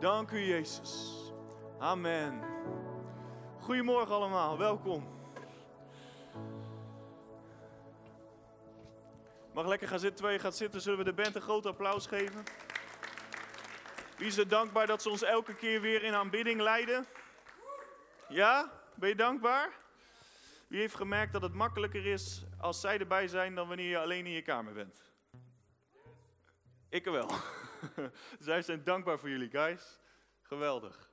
[0.00, 1.12] Dank u, Jezus.
[1.78, 2.42] Amen.
[3.60, 5.08] Goedemorgen allemaal, welkom.
[9.54, 12.44] Mag lekker gaan zitten, je gaat zitten, zullen we de band een groot applaus geven.
[14.16, 17.06] Wie is er dankbaar dat ze ons elke keer weer in aanbidding leiden?
[18.28, 18.72] Ja?
[18.94, 19.70] Ben je dankbaar?
[20.68, 24.26] Wie heeft gemerkt dat het makkelijker is als zij erbij zijn dan wanneer je alleen
[24.26, 25.02] in je kamer bent?
[26.88, 27.30] Ik wel.
[28.38, 29.98] zij zijn dankbaar voor jullie, guys.
[30.42, 31.10] Geweldig.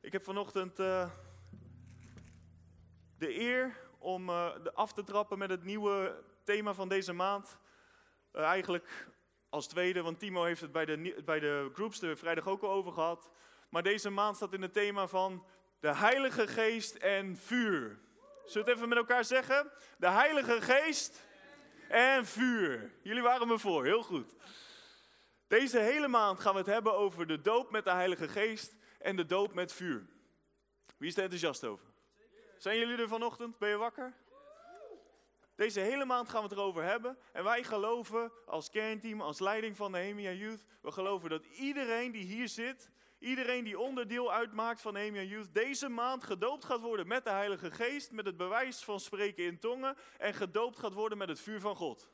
[0.00, 1.10] Ik heb vanochtend uh,
[3.18, 7.58] de eer om uh, af te trappen met het nieuwe thema van deze maand.
[8.32, 9.08] Uh, eigenlijk
[9.48, 12.70] als tweede, want Timo heeft het bij de, bij de groups er vrijdag ook al
[12.70, 13.30] over gehad.
[13.68, 15.46] Maar deze maand staat in het thema van
[15.80, 17.98] de Heilige Geest en vuur.
[18.44, 19.72] Zullen we het even met elkaar zeggen?
[19.96, 21.26] De Heilige Geest
[21.88, 22.92] en vuur.
[23.02, 24.34] Jullie waren me voor, heel goed.
[25.48, 29.16] Deze hele maand gaan we het hebben over de doop met de Heilige Geest en
[29.16, 30.06] de doop met vuur.
[30.96, 31.86] Wie is er enthousiast over?
[32.58, 33.58] Zijn jullie er vanochtend?
[33.58, 34.14] Ben je wakker?
[35.54, 37.18] Deze hele maand gaan we het erover hebben.
[37.32, 42.24] En wij geloven als kernteam, als leiding van Nehemia Youth, we geloven dat iedereen die
[42.24, 47.24] hier zit, iedereen die onderdeel uitmaakt van Nehemia Youth, deze maand gedoopt gaat worden met
[47.24, 51.28] de Heilige Geest, met het bewijs van spreken in tongen en gedoopt gaat worden met
[51.28, 52.10] het vuur van God.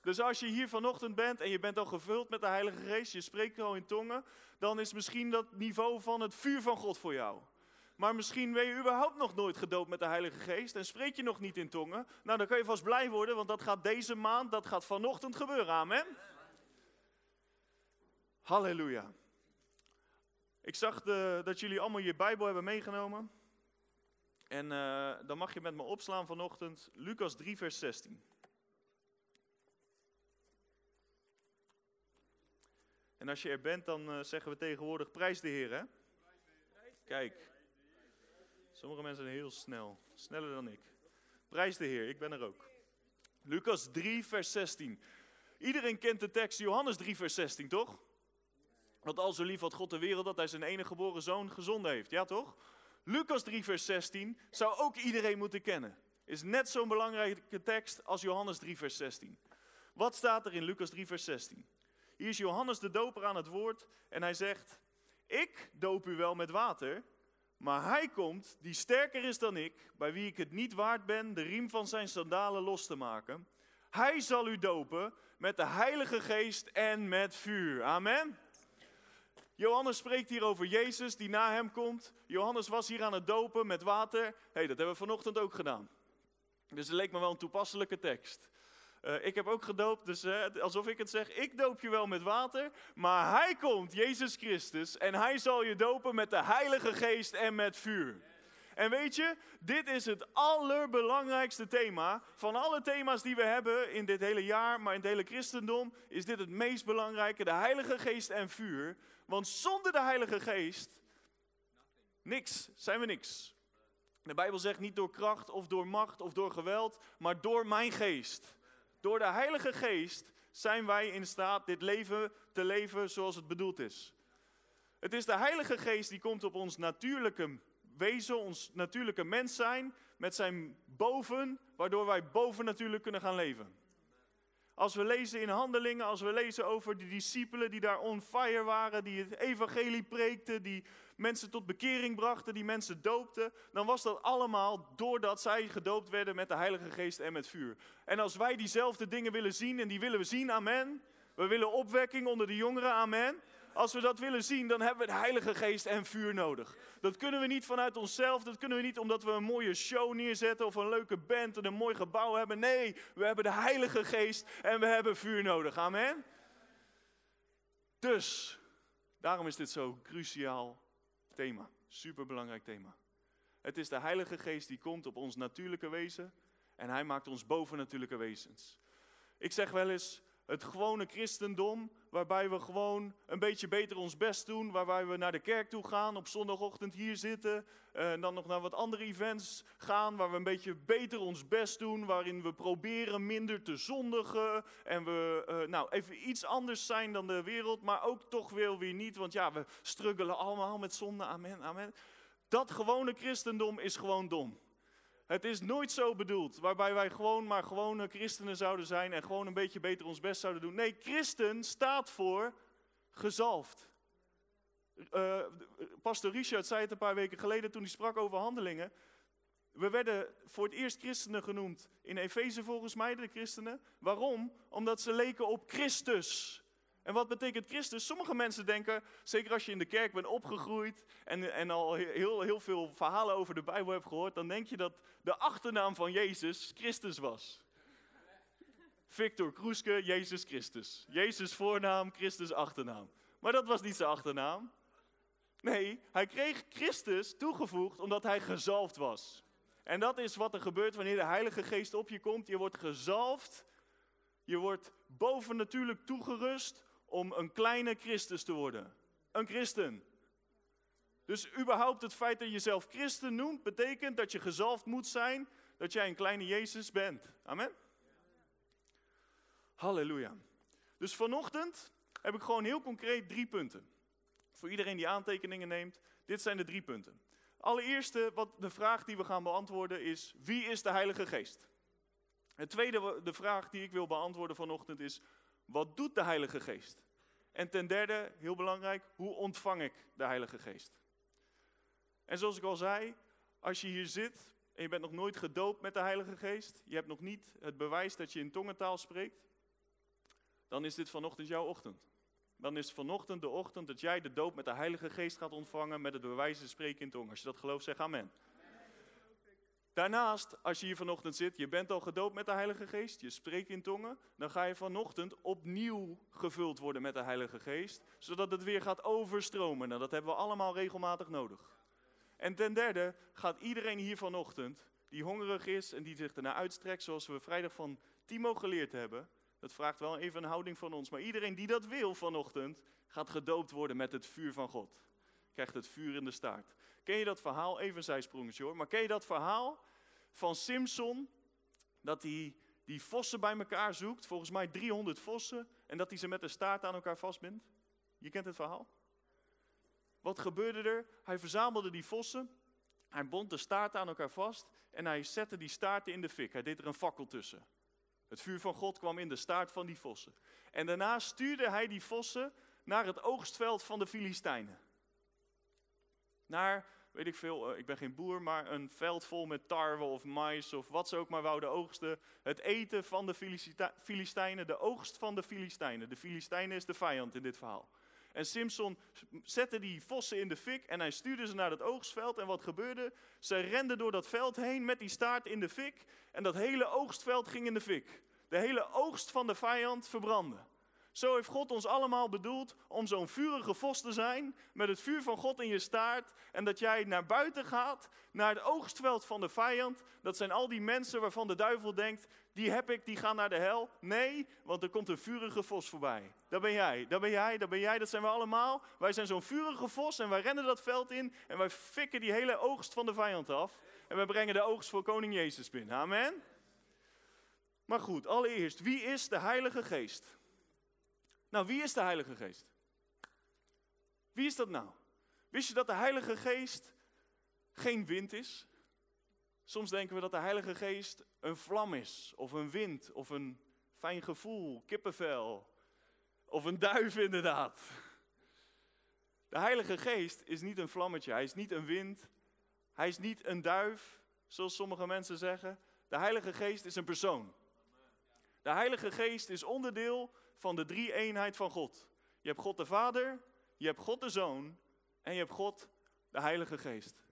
[0.00, 3.12] Dus als je hier vanochtend bent en je bent al gevuld met de Heilige Geest,
[3.12, 4.24] je spreekt al in tongen,
[4.58, 7.40] dan is misschien dat niveau van het vuur van God voor jou.
[7.96, 11.22] Maar misschien ben je überhaupt nog nooit gedoopt met de Heilige Geest en spreek je
[11.22, 12.06] nog niet in tongen.
[12.22, 15.36] Nou, dan kun je vast blij worden, want dat gaat deze maand, dat gaat vanochtend
[15.36, 15.74] gebeuren.
[15.74, 16.06] Amen.
[18.42, 19.12] Halleluja.
[20.62, 21.02] Ik zag
[21.42, 23.30] dat jullie allemaal je Bijbel hebben meegenomen.
[24.42, 28.22] En uh, dan mag je met me opslaan vanochtend Lucas 3, vers 16.
[33.16, 35.82] En als je er bent, dan uh, zeggen we tegenwoordig prijs de Heer, hè?
[37.04, 37.50] Kijk,
[38.70, 40.80] sommige mensen zijn heel snel, sneller dan ik.
[41.48, 42.70] Prijs de Heer, ik ben er ook.
[43.42, 45.02] Lucas 3, vers 16.
[45.58, 48.02] Iedereen kent de tekst Johannes 3, vers 16, toch?
[49.02, 51.90] Want al zo lief had God de wereld dat hij zijn enige geboren zoon gezonden
[51.92, 52.56] heeft, ja toch?
[53.04, 55.98] Lucas 3, vers 16 zou ook iedereen moeten kennen.
[56.24, 59.38] Is net zo'n belangrijke tekst als Johannes 3, vers 16.
[59.94, 61.66] Wat staat er in Lucas 3, vers 16?
[62.16, 64.80] Hier is Johannes de Doper aan het woord en hij zegt:
[65.26, 67.04] Ik doop u wel met water,
[67.56, 71.34] maar hij komt die sterker is dan ik, bij wie ik het niet waard ben
[71.34, 73.48] de riem van zijn sandalen los te maken.
[73.90, 77.82] Hij zal u dopen met de Heilige Geest en met vuur.
[77.82, 78.38] Amen.
[79.62, 82.12] Johannes spreekt hier over Jezus die na hem komt.
[82.26, 84.34] Johannes was hier aan het dopen met water.
[84.52, 85.88] hey, dat hebben we vanochtend ook gedaan.
[86.68, 88.48] Dus het leek me wel een toepasselijke tekst.
[89.02, 92.06] Uh, ik heb ook gedoopt, dus uh, alsof ik het zeg, ik doop je wel
[92.06, 96.92] met water, maar hij komt, Jezus Christus, en hij zal je dopen met de Heilige
[96.92, 98.20] Geest en met vuur.
[98.74, 102.22] En weet je, dit is het allerbelangrijkste thema.
[102.34, 105.94] Van alle thema's die we hebben in dit hele jaar, maar in het hele christendom,
[106.08, 108.96] is dit het meest belangrijke, de Heilige Geest en vuur.
[109.32, 111.02] Want zonder de Heilige Geest,
[112.22, 113.56] niks, zijn we niks.
[114.22, 117.92] De Bijbel zegt niet door kracht of door macht of door geweld, maar door mijn
[117.92, 118.56] geest.
[119.00, 123.78] Door de Heilige Geest zijn wij in staat dit leven te leven zoals het bedoeld
[123.78, 124.14] is.
[124.98, 127.58] Het is de Heilige Geest die komt op ons natuurlijke
[127.96, 133.81] wezen, ons natuurlijke mens zijn, met zijn boven, waardoor wij boven natuurlijk kunnen gaan leven.
[134.74, 138.62] Als we lezen in handelingen, als we lezen over de discipelen die daar on fire
[138.62, 140.84] waren, die het evangelie preekten, die
[141.16, 146.34] mensen tot bekering brachten, die mensen doopten, dan was dat allemaal doordat zij gedoopt werden
[146.34, 147.76] met de Heilige Geest en met vuur.
[148.04, 151.02] En als wij diezelfde dingen willen zien, en die willen we zien, amen.
[151.34, 153.40] We willen opwekking onder de jongeren, amen.
[153.74, 156.76] Als we dat willen zien, dan hebben we de Heilige Geest en vuur nodig.
[157.00, 160.14] Dat kunnen we niet vanuit onszelf, dat kunnen we niet omdat we een mooie show
[160.14, 162.58] neerzetten of een leuke band en een mooi gebouw hebben.
[162.58, 165.76] Nee, we hebben de Heilige Geest en we hebben vuur nodig.
[165.76, 166.24] Amen.
[167.98, 168.58] Dus,
[169.20, 170.82] daarom is dit zo'n cruciaal
[171.34, 171.70] thema.
[171.88, 172.96] Superbelangrijk thema.
[173.60, 176.34] Het is de Heilige Geest die komt op ons natuurlijke wezen
[176.76, 178.78] en hij maakt ons bovennatuurlijke wezens.
[179.38, 180.22] Ik zeg wel eens,
[180.52, 185.32] het gewone christendom, waarbij we gewoon een beetje beter ons best doen, waarbij we naar
[185.32, 189.64] de kerk toe gaan, op zondagochtend hier zitten, en dan nog naar wat andere events
[189.76, 194.64] gaan, waar we een beetje beter ons best doen, waarin we proberen minder te zondigen
[194.84, 198.78] en we uh, nou, even iets anders zijn dan de wereld, maar ook toch weer
[198.78, 201.94] weer niet, want ja, we struggelen allemaal met zonde, amen, amen.
[202.48, 204.58] Dat gewone christendom is gewoon dom.
[205.32, 209.46] Het is nooit zo bedoeld, waarbij wij gewoon maar gewone christenen zouden zijn en gewoon
[209.46, 210.74] een beetje beter ons best zouden doen.
[210.74, 212.54] Nee, christen staat voor
[213.10, 213.88] gezalfd.
[215.12, 215.40] Uh,
[216.02, 218.92] Pastor Richard zei het een paar weken geleden toen hij sprak over handelingen.
[219.70, 223.80] We werden voor het eerst christenen genoemd in Efeze volgens mij, de christenen.
[223.98, 224.52] Waarom?
[224.68, 226.61] Omdat ze leken op Christus.
[227.02, 228.06] En wat betekent Christus?
[228.06, 232.40] Sommige mensen denken, zeker als je in de kerk bent opgegroeid en, en al heel,
[232.40, 236.12] heel veel verhalen over de Bijbel hebt gehoord, dan denk je dat de achternaam van
[236.12, 237.60] Jezus Christus was.
[239.06, 241.04] Victor Kroeske, Jezus Christus.
[241.08, 243.10] Jezus voornaam, Christus achternaam.
[243.38, 244.72] Maar dat was niet zijn achternaam.
[245.60, 249.44] Nee, hij kreeg Christus toegevoegd omdat hij gezalfd was.
[249.82, 252.46] En dat is wat er gebeurt wanneer de Heilige Geest op je komt.
[252.46, 253.64] Je wordt gezalfd.
[254.44, 258.94] Je wordt bovennatuurlijk toegerust om een kleine Christus te worden.
[259.30, 260.04] Een christen.
[261.24, 265.48] Dus überhaupt het feit dat je jezelf christen noemt, betekent dat je gezalfd moet zijn,
[265.76, 267.32] dat jij een kleine Jezus bent.
[267.42, 267.72] Amen.
[269.74, 270.36] Halleluja.
[270.98, 271.92] Dus vanochtend
[272.22, 273.86] heb ik gewoon heel concreet drie punten.
[274.52, 277.20] Voor iedereen die aantekeningen neemt, dit zijn de drie punten.
[277.56, 281.68] Allereerste, wat de vraag die we gaan beantwoorden is, wie is de Heilige Geest?
[282.54, 285.22] Het tweede, de vraag die ik wil beantwoorden vanochtend is,
[285.64, 287.02] wat doet de Heilige Geest?
[287.52, 291.00] En ten derde, heel belangrijk, hoe ontvang ik de Heilige Geest?
[292.24, 293.14] En zoals ik al zei,
[293.58, 296.94] als je hier zit en je bent nog nooit gedoopt met de Heilige Geest, je
[296.94, 299.48] hebt nog niet het bewijs dat je in tongentaal spreekt,
[300.68, 302.10] dan is dit vanochtend jouw ochtend.
[302.56, 306.00] Dan is vanochtend de ochtend dat jij de doop met de Heilige Geest gaat ontvangen
[306.00, 307.30] met het bewijs te spreken in tong.
[307.30, 308.32] Als je dat gelooft, zeg amen.
[309.92, 313.30] Daarnaast, als je hier vanochtend zit, je bent al gedoopt met de Heilige Geest, je
[313.30, 318.50] spreekt in tongen, dan ga je vanochtend opnieuw gevuld worden met de Heilige Geest, zodat
[318.50, 319.88] het weer gaat overstromen.
[319.88, 321.80] Nou, dat hebben we allemaal regelmatig nodig.
[322.36, 327.02] En ten derde gaat iedereen hier vanochtend, die hongerig is en die zich ernaar uitstrekt,
[327.02, 329.28] zoals we vrijdag van Timo geleerd hebben,
[329.58, 333.30] dat vraagt wel even een houding van ons, maar iedereen die dat wil vanochtend, gaat
[333.30, 335.00] gedoopt worden met het vuur van God.
[335.52, 336.74] Krijgt het vuur in de staart.
[337.02, 337.80] Ken je dat verhaal?
[337.80, 338.76] Even een zijsprongetje hoor.
[338.76, 339.84] Maar ken je dat verhaal
[340.32, 341.28] van Simpson?
[342.00, 344.26] Dat hij die vossen bij elkaar zoekt.
[344.26, 345.68] Volgens mij 300 vossen.
[345.86, 347.64] En dat hij ze met de staart aan elkaar vastbindt.
[348.18, 348.88] Je kent het verhaal?
[350.20, 351.06] Wat gebeurde er?
[351.24, 352.50] Hij verzamelde die vossen.
[353.08, 354.70] Hij bond de staart aan elkaar vast.
[354.90, 356.52] En hij zette die staarten in de fik.
[356.52, 357.66] Hij deed er een fakkel tussen.
[358.28, 360.34] Het vuur van God kwam in de staart van die vossen.
[360.70, 362.52] En daarna stuurde hij die vossen
[362.84, 364.78] naar het oogstveld van de Filistijnen
[366.52, 370.04] naar, weet ik veel, eh, ik ben geen boer, maar een veld vol met tarwe
[370.04, 372.18] of mais of wat ze ook maar wouden oogsten.
[372.42, 373.34] Het eten van de
[373.98, 376.08] Filistijnen, de oogst van de Filistijnen.
[376.08, 377.88] De Filistijnen is de vijand in dit verhaal.
[378.32, 378.98] En Simpson
[379.42, 382.38] zette die vossen in de fik en hij stuurde ze naar het oogstveld.
[382.38, 383.12] En wat gebeurde?
[383.38, 386.04] Ze renden door dat veld heen met die staart in de fik.
[386.30, 388.22] En dat hele oogstveld ging in de fik.
[388.48, 390.56] De hele oogst van de vijand verbrandde.
[391.12, 395.22] Zo heeft God ons allemaal bedoeld om zo'n vurige vos te zijn, met het vuur
[395.22, 396.32] van God in je staart.
[396.52, 400.02] En dat jij naar buiten gaat, naar het oogstveld van de vijand.
[400.22, 403.48] Dat zijn al die mensen waarvan de duivel denkt, die heb ik, die gaan naar
[403.48, 403.90] de hel.
[404.00, 406.34] Nee, want er komt een vurige vos voorbij.
[406.48, 408.82] Dat ben jij, dat ben jij, dat ben jij, dat zijn we allemaal.
[408.98, 412.32] Wij zijn zo'n vurige vos en wij rennen dat veld in en wij fikken die
[412.32, 413.80] hele oogst van de vijand af.
[414.08, 415.96] En we brengen de oogst voor koning Jezus binnen.
[415.96, 416.42] Amen.
[417.84, 420.40] Maar goed, allereerst, wie is de Heilige Geest?
[421.52, 422.66] Nou, wie is de Heilige Geest?
[424.32, 424.90] Wie is dat nou?
[425.48, 426.94] Wist je dat de Heilige Geest
[427.72, 428.66] geen wind is?
[429.64, 433.60] Soms denken we dat de Heilige Geest een vlam is, of een wind, of een
[433.94, 435.74] fijn gevoel, kippenvel,
[436.44, 437.80] of een duif inderdaad.
[439.48, 442.28] De Heilige Geest is niet een vlammetje, hij is niet een wind,
[442.92, 445.80] hij is niet een duif, zoals sommige mensen zeggen.
[446.08, 447.54] De Heilige Geest is een persoon.
[448.62, 452.08] De Heilige Geest is onderdeel van de drie eenheid van God.
[452.40, 453.42] Je hebt God de Vader,
[453.76, 454.78] je hebt God de Zoon
[455.22, 455.88] en je hebt God
[456.30, 457.24] de Heilige Geest.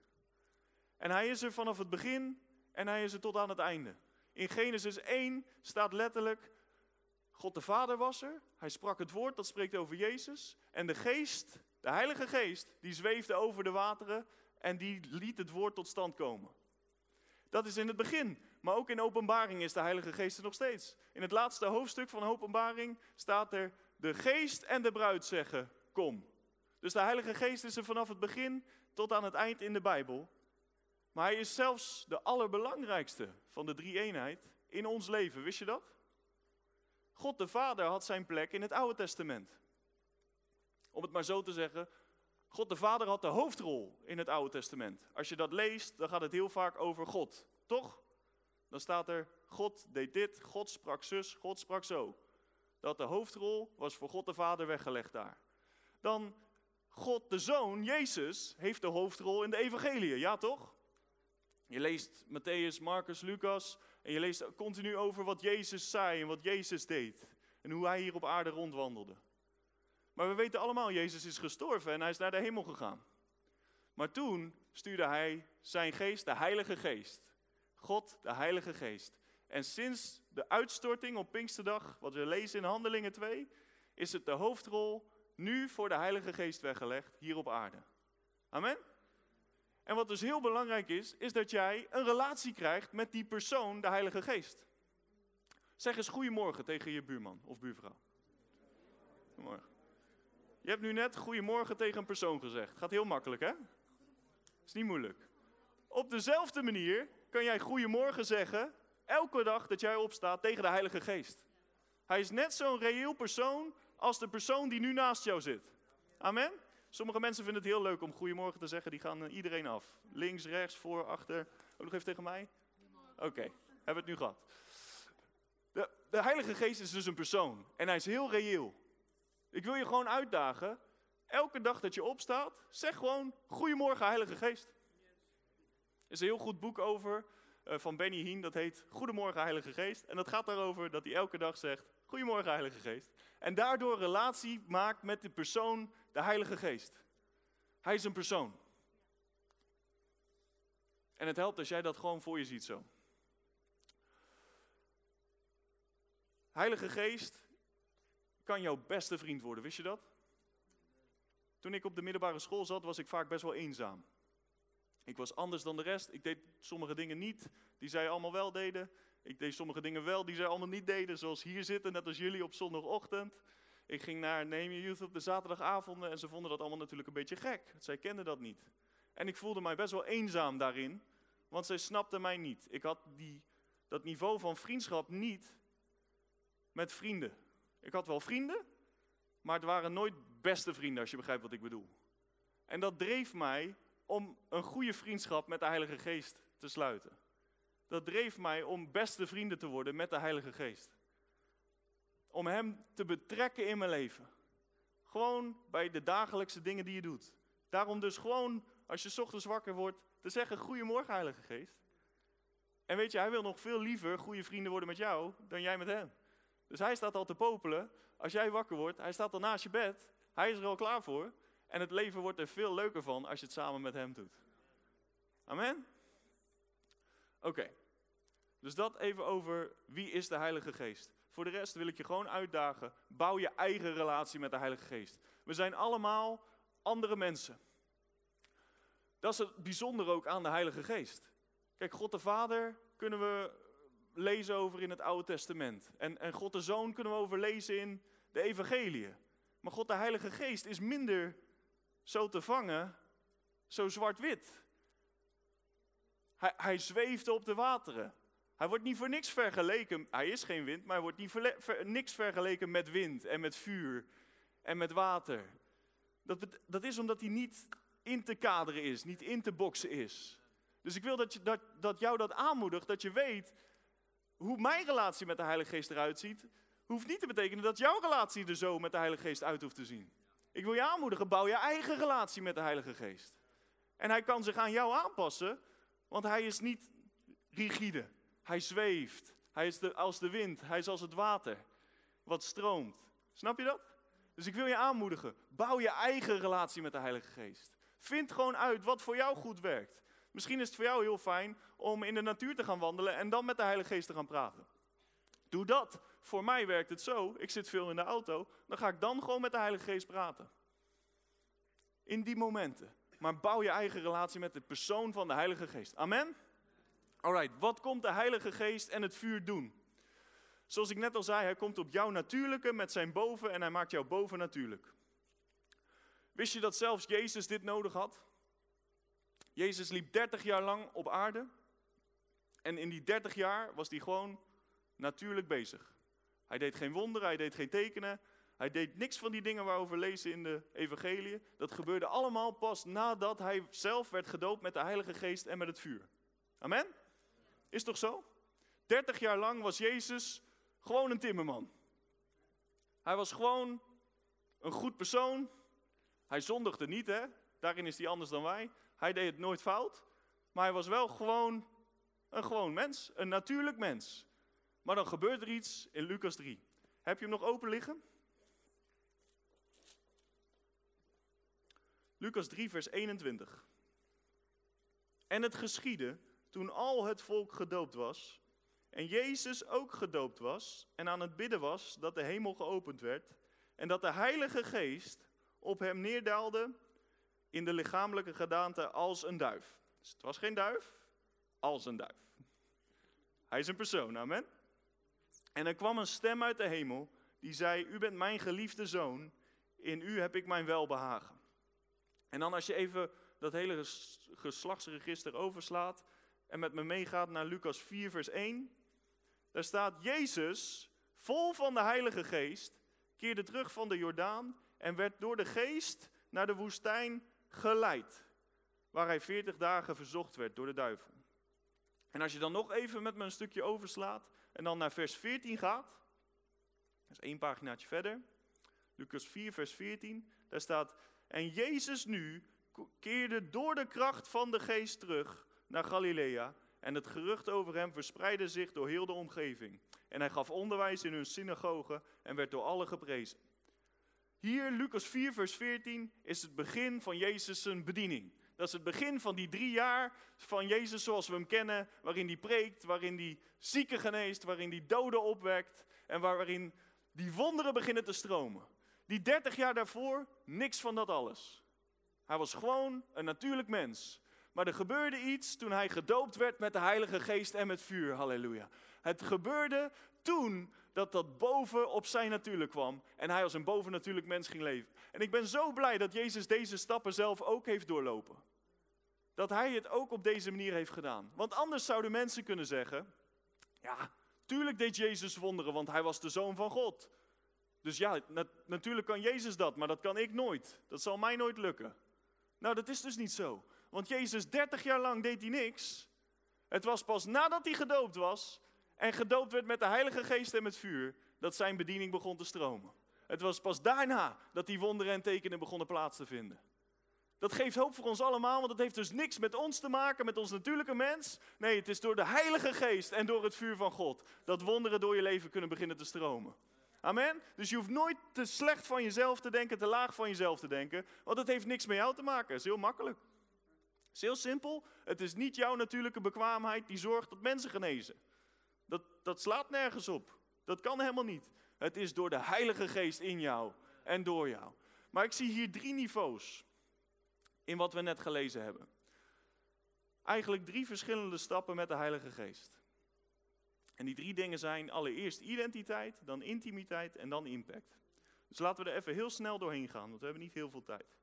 [0.97, 3.95] En hij is er vanaf het begin en hij is er tot aan het einde.
[4.33, 6.51] In Genesis 1 staat letterlijk,
[7.31, 10.57] God de Vader was er, hij sprak het woord, dat spreekt over Jezus.
[10.71, 15.49] En de Geest, de Heilige Geest, die zweefde over de wateren en die liet het
[15.49, 16.51] woord tot stand komen.
[17.49, 18.37] Dat is in het begin.
[18.61, 20.95] Maar ook in openbaring is de Heilige Geest er nog steeds.
[21.13, 26.29] In het laatste hoofdstuk van openbaring staat er, de geest en de bruid zeggen, kom.
[26.79, 29.81] Dus de Heilige Geest is er vanaf het begin tot aan het eind in de
[29.81, 30.29] Bijbel.
[31.11, 35.43] Maar hij is zelfs de allerbelangrijkste van de drie eenheid in ons leven.
[35.43, 35.93] Wist je dat?
[37.11, 39.59] God de Vader had zijn plek in het Oude Testament.
[40.91, 41.89] Om het maar zo te zeggen,
[42.47, 45.09] God de Vader had de hoofdrol in het Oude Testament.
[45.13, 48.00] Als je dat leest, dan gaat het heel vaak over God, toch?
[48.71, 52.17] Dan staat er, God deed dit, God sprak zus, God sprak zo.
[52.79, 55.37] Dat de hoofdrol was voor God de Vader weggelegd daar.
[55.99, 56.35] Dan
[56.87, 60.75] God de Zoon, Jezus, heeft de hoofdrol in de evangelie, ja toch?
[61.65, 66.43] Je leest Matthäus, Marcus, Lucas en je leest continu over wat Jezus zei en wat
[66.43, 67.27] Jezus deed.
[67.61, 69.15] En hoe hij hier op aarde rondwandelde.
[70.13, 73.05] Maar we weten allemaal, Jezus is gestorven en hij is naar de hemel gegaan.
[73.93, 77.30] Maar toen stuurde hij zijn geest, de Heilige Geest.
[77.81, 79.19] God, de Heilige Geest.
[79.47, 83.49] En sinds de uitstorting op Pinksterdag, wat we lezen in Handelingen 2,
[83.93, 87.83] is het de hoofdrol nu voor de Heilige Geest weggelegd hier op aarde.
[88.49, 88.77] Amen?
[89.83, 93.81] En wat dus heel belangrijk is, is dat jij een relatie krijgt met die persoon,
[93.81, 94.65] de Heilige Geest.
[95.75, 97.97] Zeg eens goedemorgen tegen je buurman of buurvrouw.
[99.33, 99.69] Goedemorgen.
[100.61, 102.77] Je hebt nu net goedemorgen tegen een persoon gezegd.
[102.77, 103.51] Gaat heel makkelijk, hè?
[104.65, 105.27] Is niet moeilijk.
[105.87, 108.73] Op dezelfde manier kan jij goedemorgen zeggen,
[109.05, 111.45] elke dag dat jij opstaat tegen de Heilige Geest.
[112.05, 115.71] Hij is net zo'n reëel persoon als de persoon die nu naast jou zit.
[116.17, 116.51] Amen?
[116.89, 120.01] Sommige mensen vinden het heel leuk om goedemorgen te zeggen, die gaan eh, iedereen af.
[120.11, 121.47] Links, rechts, voor, achter.
[121.77, 122.47] Ook nog even tegen mij?
[123.17, 124.37] Oké, hebben we het nu gehad.
[125.71, 128.73] De, de Heilige Geest is dus een persoon en hij is heel reëel.
[129.49, 130.79] Ik wil je gewoon uitdagen,
[131.27, 134.69] elke dag dat je opstaat, zeg gewoon Goedemorgen Heilige Geest.
[136.11, 137.25] Is een heel goed boek over
[137.65, 140.03] uh, van Benny Hien, dat heet Goedemorgen Heilige Geest.
[140.03, 143.11] En dat gaat daarover dat hij elke dag zegt Goedemorgen Heilige Geest.
[143.37, 147.03] En daardoor relatie maakt met de persoon, de Heilige Geest.
[147.81, 148.59] Hij is een persoon.
[151.15, 152.83] En het helpt als jij dat gewoon voor je ziet zo.
[156.51, 157.43] Heilige Geest
[158.43, 160.09] kan jouw beste vriend worden, wist je dat?
[161.59, 164.05] Toen ik op de middelbare school zat, was ik vaak best wel eenzaam.
[165.03, 166.13] Ik was anders dan de rest.
[166.13, 168.91] Ik deed sommige dingen niet die zij allemaal wel deden.
[169.23, 172.17] Ik deed sommige dingen wel die zij allemaal niet deden, zoals hier zitten, net als
[172.17, 173.33] jullie op zondagochtend.
[173.85, 177.07] Ik ging naar Neem Je Youth op de zaterdagavonden en ze vonden dat allemaal natuurlijk
[177.07, 177.75] een beetje gek.
[177.79, 178.69] Zij kenden dat niet.
[179.13, 181.03] En ik voelde mij best wel eenzaam daarin,
[181.47, 182.67] want zij snapten mij niet.
[182.69, 183.43] Ik had die,
[183.87, 185.55] dat niveau van vriendschap niet
[186.71, 187.37] met vrienden.
[187.79, 188.65] Ik had wel vrienden,
[189.41, 191.89] maar het waren nooit beste vrienden, als je begrijpt wat ik bedoel.
[192.65, 193.75] En dat dreef mij
[194.11, 197.17] om een goede vriendschap met de Heilige Geest te sluiten.
[197.87, 200.97] Dat dreef mij om beste vrienden te worden met de Heilige Geest.
[202.27, 204.29] Om Hem te betrekken in mijn leven.
[205.03, 207.33] Gewoon bij de dagelijkse dingen die je doet.
[207.69, 211.81] Daarom dus gewoon, als je ochtends wakker wordt, te zeggen: Goedemorgen, Heilige Geest.
[212.85, 215.77] En weet je, Hij wil nog veel liever goede vrienden worden met jou dan jij
[215.77, 216.11] met Hem.
[216.67, 217.91] Dus Hij staat al te popelen.
[218.17, 220.09] Als jij wakker wordt, Hij staat al naast je bed.
[220.33, 221.33] Hij is er al klaar voor.
[221.71, 224.39] En het leven wordt er veel leuker van als je het samen met Hem doet.
[225.43, 225.87] Amen?
[227.41, 227.71] Oké.
[228.59, 231.13] Dus dat even over wie is de Heilige Geest.
[231.29, 232.93] Voor de rest wil ik je gewoon uitdagen.
[233.07, 235.19] Bouw je eigen relatie met de Heilige Geest.
[235.43, 236.43] We zijn allemaal
[236.81, 237.59] andere mensen.
[239.19, 241.31] Dat is het bijzondere ook aan de Heilige Geest.
[241.77, 243.51] Kijk, God de Vader kunnen we
[244.13, 245.91] lezen over in het Oude Testament.
[245.97, 249.13] En, en God de Zoon kunnen we overlezen in de Evangelie.
[249.59, 251.35] Maar God de Heilige Geest is minder
[252.11, 252.95] zo te vangen,
[253.67, 254.63] zo zwart-wit.
[256.35, 258.13] Hij, hij zweeft op de wateren.
[258.55, 260.07] Hij wordt niet voor niks vergeleken.
[260.09, 263.55] Hij is geen wind, maar hij wordt niet ver, niks vergeleken met wind en met
[263.55, 264.05] vuur
[264.61, 265.49] en met water.
[266.21, 267.67] Dat, dat is omdat hij niet
[268.03, 270.39] in te kaderen is, niet in te boksen is.
[270.81, 273.53] Dus ik wil dat, je, dat, dat jou dat aanmoedigt, dat je weet
[274.37, 276.47] hoe mijn relatie met de Heilige Geest eruit ziet.
[276.85, 279.75] Hoeft niet te betekenen dat jouw relatie er zo met de Heilige Geest uit hoeft
[279.75, 280.11] te zien.
[280.51, 283.39] Ik wil je aanmoedigen, bouw je eigen relatie met de Heilige Geest.
[283.95, 285.59] En hij kan zich aan jou aanpassen,
[286.07, 286.89] want hij is niet
[287.49, 288.09] rigide.
[288.43, 289.33] Hij zweeft.
[289.51, 290.61] Hij is de, als de wind.
[290.61, 291.65] Hij is als het water
[292.23, 292.95] wat stroomt.
[293.33, 293.81] Snap je dat?
[294.35, 295.35] Dus ik wil je aanmoedigen.
[295.47, 297.77] Bouw je eigen relatie met de Heilige Geest.
[297.99, 300.01] Vind gewoon uit wat voor jou goed werkt.
[300.31, 303.29] Misschien is het voor jou heel fijn om in de natuur te gaan wandelen en
[303.29, 304.67] dan met de Heilige Geest te gaan praten.
[305.49, 306.01] Doe dat.
[306.21, 307.35] Voor mij werkt het zo.
[307.37, 308.47] Ik zit veel in de auto.
[308.67, 310.51] Dan ga ik dan gewoon met de Heilige Geest praten.
[312.03, 312.95] In die momenten.
[313.17, 315.95] Maar bouw je eigen relatie met de persoon van de Heilige Geest.
[315.95, 316.35] Amen?
[317.19, 319.81] Alright, wat komt de Heilige Geest en het vuur doen?
[320.67, 323.69] Zoals ik net al zei, hij komt op jouw natuurlijke met zijn boven en hij
[323.69, 324.93] maakt jou boven natuurlijk.
[326.31, 328.21] Wist je dat zelfs Jezus dit nodig had?
[329.53, 331.47] Jezus liep 30 jaar lang op aarde.
[332.61, 334.39] En in die 30 jaar was hij gewoon
[334.95, 335.93] natuurlijk bezig.
[336.51, 338.21] Hij deed geen wonderen, hij deed geen tekenen.
[338.55, 341.41] Hij deed niks van die dingen waarover we lezen in de evangelie.
[341.57, 345.67] Dat gebeurde allemaal pas nadat hij zelf werd gedoopt met de Heilige Geest en met
[345.67, 346.09] het vuur.
[346.57, 346.87] Amen?
[347.69, 348.23] Is toch zo?
[348.85, 350.43] 30 jaar lang was Jezus
[350.79, 351.71] gewoon een timmerman.
[353.01, 353.81] Hij was gewoon
[354.59, 355.49] een goed persoon.
[356.27, 357.25] Hij zondigde niet, hè?
[357.59, 358.71] Daarin is hij anders dan wij.
[358.95, 360.03] Hij deed het nooit fout.
[360.51, 361.67] Maar hij was wel gewoon
[362.29, 364.29] een gewoon mens, een natuurlijk mens.
[364.81, 366.63] Maar dan gebeurt er iets in Lucas 3.
[367.01, 368.03] Heb je hem nog open liggen?
[372.17, 373.65] Lucas 3, vers 21.
[375.27, 376.19] En het geschiedde
[376.49, 378.41] toen al het volk gedoopt was,
[378.89, 383.33] en Jezus ook gedoopt was, en aan het bidden was dat de hemel geopend werd,
[383.75, 385.25] en dat de Heilige Geest
[385.59, 386.73] op hem neerdaalde
[387.49, 389.79] in de lichamelijke gedaante als een duif.
[389.99, 390.97] Dus het was geen duif,
[391.59, 392.29] als een duif.
[393.47, 394.45] Hij is een persoon, amen.
[395.51, 399.31] En er kwam een stem uit de hemel die zei: U bent mijn geliefde zoon,
[399.75, 401.39] in u heb ik mijn welbehagen.
[402.29, 403.83] En dan als je even dat hele
[404.35, 406.03] geslachtsregister overslaat
[406.47, 408.75] en met me meegaat naar Lucas 4, vers 1,
[409.51, 412.81] daar staat Jezus, vol van de Heilige Geest,
[413.17, 418.25] keerde terug van de Jordaan en werd door de Geest naar de woestijn geleid,
[418.89, 421.13] waar hij 40 dagen verzocht werd door de duivel.
[422.11, 425.15] En als je dan nog even met me een stukje overslaat en dan naar vers
[425.15, 425.85] 14 gaat,
[427.07, 428.21] dat is één paginaatje verder,
[428.95, 430.95] Lucas 4, vers 14, daar staat,
[431.27, 432.43] en Jezus nu
[432.99, 437.93] keerde door de kracht van de geest terug naar Galilea en het gerucht over hem
[437.93, 439.79] verspreidde zich door heel de omgeving.
[440.07, 443.39] En hij gaf onderwijs in hun synagogen en werd door allen geprezen.
[444.39, 448.33] Hier, Lucas 4, vers 14, is het begin van Jezus' bediening.
[448.61, 452.27] Dat is het begin van die drie jaar van Jezus zoals we hem kennen, waarin
[452.27, 456.73] hij preekt, waarin hij zieken geneest, waarin hij doden opwekt en waarin
[457.11, 458.67] die wonderen beginnen te stromen.
[459.05, 461.63] Die 30 jaar daarvoor, niks van dat alles.
[462.25, 464.21] Hij was gewoon een natuurlijk mens.
[464.51, 468.13] Maar er gebeurde iets toen hij gedoopt werd met de Heilige Geest en met vuur.
[468.13, 468.69] Halleluja.
[469.01, 469.91] Het gebeurde
[470.21, 474.63] toen dat dat boven op zijn natuurlijk kwam en hij als een bovennatuurlijk mens ging
[474.63, 474.93] leven.
[475.11, 478.49] En ik ben zo blij dat Jezus deze stappen zelf ook heeft doorlopen.
[479.33, 481.31] Dat hij het ook op deze manier heeft gedaan.
[481.35, 483.13] Want anders zouden mensen kunnen zeggen,
[483.81, 484.11] ja,
[484.45, 487.09] tuurlijk deed Jezus wonderen, want hij was de zoon van God.
[487.81, 488.19] Dus ja,
[488.65, 490.79] natuurlijk kan Jezus dat, maar dat kan ik nooit.
[490.87, 491.95] Dat zal mij nooit lukken.
[492.57, 493.65] Nou, dat is dus niet zo.
[493.89, 496.07] Want Jezus, 30 jaar lang deed hij niks.
[496.67, 498.61] Het was pas nadat hij gedoopt was
[498.95, 502.43] en gedoopt werd met de Heilige Geest en met vuur, dat zijn bediening begon te
[502.43, 502.93] stromen.
[503.27, 506.59] Het was pas daarna dat die wonderen en tekenen begonnen plaats te vinden.
[507.41, 510.25] Dat geeft hoop voor ons allemaal, want het heeft dus niks met ons te maken,
[510.25, 511.39] met ons natuurlijke mens.
[511.57, 514.99] Nee, het is door de Heilige Geest en door het vuur van God dat wonderen
[514.99, 516.55] door je leven kunnen beginnen te stromen.
[516.99, 517.41] Amen?
[517.55, 520.67] Dus je hoeft nooit te slecht van jezelf te denken, te laag van jezelf te
[520.67, 522.47] denken, want het heeft niks met jou te maken.
[522.47, 523.17] Het is heel makkelijk.
[523.17, 524.83] Het is heel simpel.
[525.05, 528.15] Het is niet jouw natuurlijke bekwaamheid die zorgt dat mensen genezen.
[528.85, 530.37] Dat, dat slaat nergens op.
[530.65, 531.51] Dat kan helemaal niet.
[531.77, 533.71] Het is door de Heilige Geest in jou
[534.03, 534.71] en door jou.
[535.09, 536.65] Maar ik zie hier drie niveaus
[537.71, 538.87] in wat we net gelezen hebben.
[540.23, 542.81] Eigenlijk drie verschillende stappen met de Heilige Geest.
[543.95, 547.99] En die drie dingen zijn allereerst identiteit, dan intimiteit en dan impact.
[548.47, 550.83] Dus laten we er even heel snel doorheen gaan, want we hebben niet heel veel
[550.83, 551.17] tijd.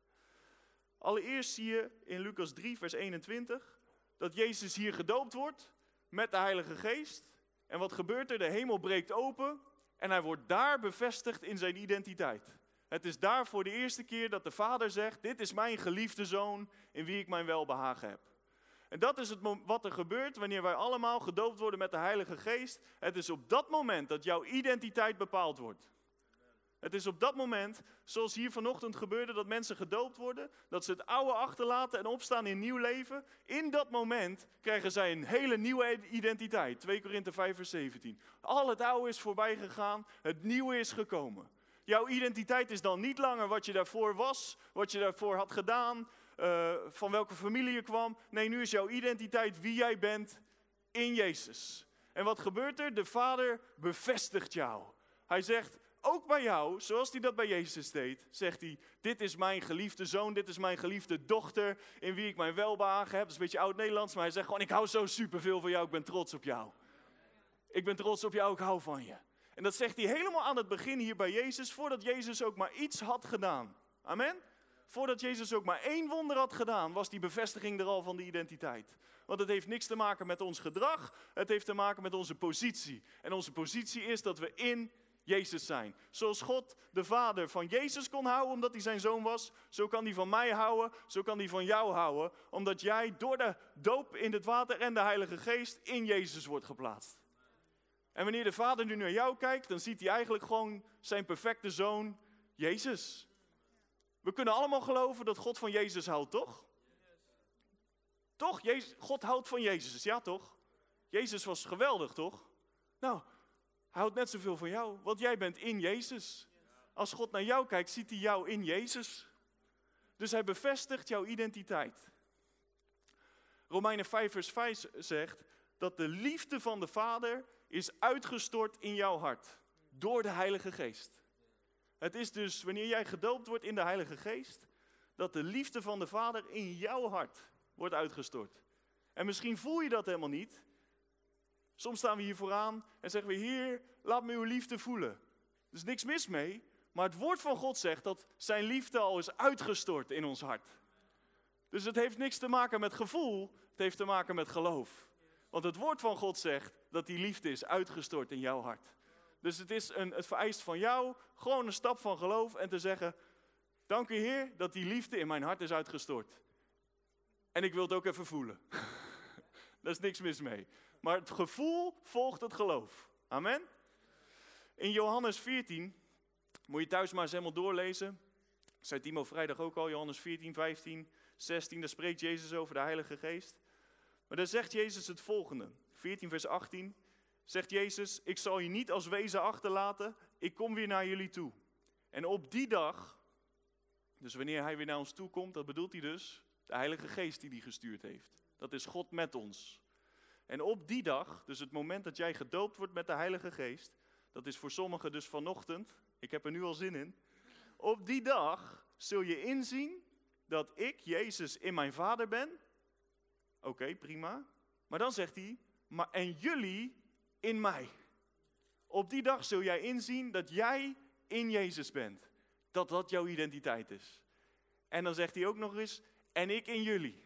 [0.98, 3.80] Allereerst zie je in Lucas 3, vers 21,
[4.16, 5.72] dat Jezus hier gedoopt wordt
[6.08, 7.32] met de Heilige Geest.
[7.66, 8.38] En wat gebeurt er?
[8.38, 9.61] De hemel breekt open
[9.96, 12.58] en hij wordt daar bevestigd in zijn identiteit.
[12.88, 16.24] Het is daar voor de eerste keer dat de Vader zegt: Dit is mijn geliefde
[16.24, 18.20] zoon in wie ik mijn welbehagen heb.
[18.88, 22.37] En dat is het wat er gebeurt wanneer wij allemaal gedoopt worden met de Heilige
[22.37, 22.81] Geest.
[22.98, 25.88] Het is op dat moment dat jouw identiteit bepaald wordt.
[26.79, 30.90] Het is op dat moment, zoals hier vanochtend gebeurde, dat mensen gedoopt worden, dat ze
[30.90, 33.24] het oude achterlaten en opstaan in nieuw leven.
[33.44, 36.81] In dat moment krijgen zij een hele nieuwe identiteit.
[36.81, 38.20] 2 Korinthe 5 vers 17.
[38.40, 41.57] Al het oude is voorbij gegaan, het nieuwe is gekomen.
[41.88, 46.09] Jouw identiteit is dan niet langer wat je daarvoor was, wat je daarvoor had gedaan,
[46.37, 48.18] uh, van welke familie je kwam.
[48.31, 50.40] Nee, nu is jouw identiteit wie jij bent
[50.90, 51.87] in Jezus.
[52.12, 52.94] En wat gebeurt er?
[52.94, 54.83] De Vader bevestigt jou.
[55.27, 59.37] Hij zegt, ook bij jou, zoals hij dat bij Jezus deed, zegt hij: Dit is
[59.37, 63.20] mijn geliefde zoon, dit is mijn geliefde dochter, in wie ik mijn welbehagen heb.
[63.20, 65.85] Dat is een beetje oud-Nederlands, maar hij zegt gewoon: Ik hou zo superveel van jou,
[65.85, 66.70] ik ben trots op jou.
[67.68, 69.16] Ik ben trots op jou, ik hou van je.
[69.58, 72.72] En dat zegt hij helemaal aan het begin hier bij Jezus, voordat Jezus ook maar
[72.72, 73.76] iets had gedaan.
[74.02, 74.36] Amen?
[74.86, 78.24] Voordat Jezus ook maar één wonder had gedaan, was die bevestiging er al van de
[78.24, 78.96] identiteit.
[79.26, 82.34] Want het heeft niks te maken met ons gedrag, het heeft te maken met onze
[82.34, 83.02] positie.
[83.22, 84.92] En onze positie is dat we in
[85.22, 85.94] Jezus zijn.
[86.10, 90.04] Zoals God de Vader van Jezus kon houden omdat hij zijn zoon was, zo kan
[90.04, 94.16] hij van mij houden, zo kan hij van jou houden, omdat jij door de doop
[94.16, 97.27] in het water en de Heilige Geest in Jezus wordt geplaatst.
[98.18, 101.70] En wanneer de vader nu naar jou kijkt, dan ziet hij eigenlijk gewoon zijn perfecte
[101.70, 102.18] zoon,
[102.54, 103.28] Jezus.
[104.20, 106.64] We kunnen allemaal geloven dat God van Jezus houdt, toch?
[108.37, 108.61] Toch?
[108.62, 110.57] Jezus, God houdt van Jezus, ja toch?
[111.09, 112.50] Jezus was geweldig, toch?
[113.00, 113.20] Nou,
[113.90, 116.48] hij houdt net zoveel van jou, want jij bent in Jezus.
[116.92, 119.28] Als God naar jou kijkt, ziet hij jou in Jezus.
[120.16, 122.11] Dus hij bevestigt jouw identiteit.
[123.68, 125.44] Romeinen 5 vers 5 zegt
[125.76, 131.22] dat de liefde van de Vader is uitgestort in jouw hart door de Heilige Geest.
[131.98, 134.66] Het is dus wanneer jij gedoopt wordt in de Heilige Geest,
[135.14, 138.62] dat de liefde van de Vader in jouw hart wordt uitgestort.
[139.12, 140.62] En misschien voel je dat helemaal niet.
[141.74, 145.11] Soms staan we hier vooraan en zeggen we, Heer, laat me uw liefde voelen.
[145.70, 149.18] Er is niks mis mee, maar het woord van God zegt dat zijn liefde al
[149.18, 150.78] is uitgestort in ons hart.
[151.68, 155.09] Dus het heeft niks te maken met gevoel, het heeft te maken met geloof.
[155.50, 158.94] Want het woord van God zegt dat die liefde is uitgestort in jouw hart.
[159.40, 162.79] Dus het, is een, het vereist van jou gewoon een stap van geloof en te
[162.79, 163.14] zeggen:
[163.87, 166.40] Dank u Heer dat die liefde in mijn hart is uitgestort.
[167.53, 168.61] En ik wil het ook even voelen.
[169.83, 170.66] Daar is niks mis mee.
[171.01, 173.09] Maar het gevoel volgt het geloof.
[173.29, 173.62] Amen.
[174.74, 175.94] In Johannes 14,
[176.66, 178.20] moet je thuis maar eens helemaal doorlezen.
[178.81, 183.16] Zei Timo vrijdag ook al, Johannes 14, 15, 16, daar spreekt Jezus over de Heilige
[183.16, 183.61] Geest.
[184.27, 185.70] Maar dan zegt Jezus het volgende.
[185.98, 186.96] 14 vers 18
[187.44, 191.52] zegt Jezus, ik zal je niet als wezen achterlaten, ik kom weer naar jullie toe.
[192.11, 193.18] En op die dag,
[194.18, 197.40] dus wanneer hij weer naar ons toe komt, dat bedoelt hij dus de Heilige Geest
[197.40, 198.32] die hij gestuurd heeft.
[198.56, 199.80] Dat is God met ons.
[200.46, 203.98] En op die dag, dus het moment dat jij gedoopt wordt met de Heilige Geest,
[204.32, 207.16] dat is voor sommigen dus vanochtend, ik heb er nu al zin in.
[207.76, 210.02] Op die dag zul je inzien
[210.46, 212.50] dat ik, Jezus, in mijn Vader ben.
[213.61, 214.46] Oké, prima.
[214.87, 215.58] Maar dan zegt hij,
[215.88, 217.03] maar en jullie
[217.40, 217.88] in mij.
[218.87, 220.96] Op die dag zul jij inzien dat jij
[221.27, 222.31] in Jezus bent.
[222.70, 224.22] Dat dat jouw identiteit is.
[224.88, 227.22] En dan zegt hij ook nog eens, en ik in jullie.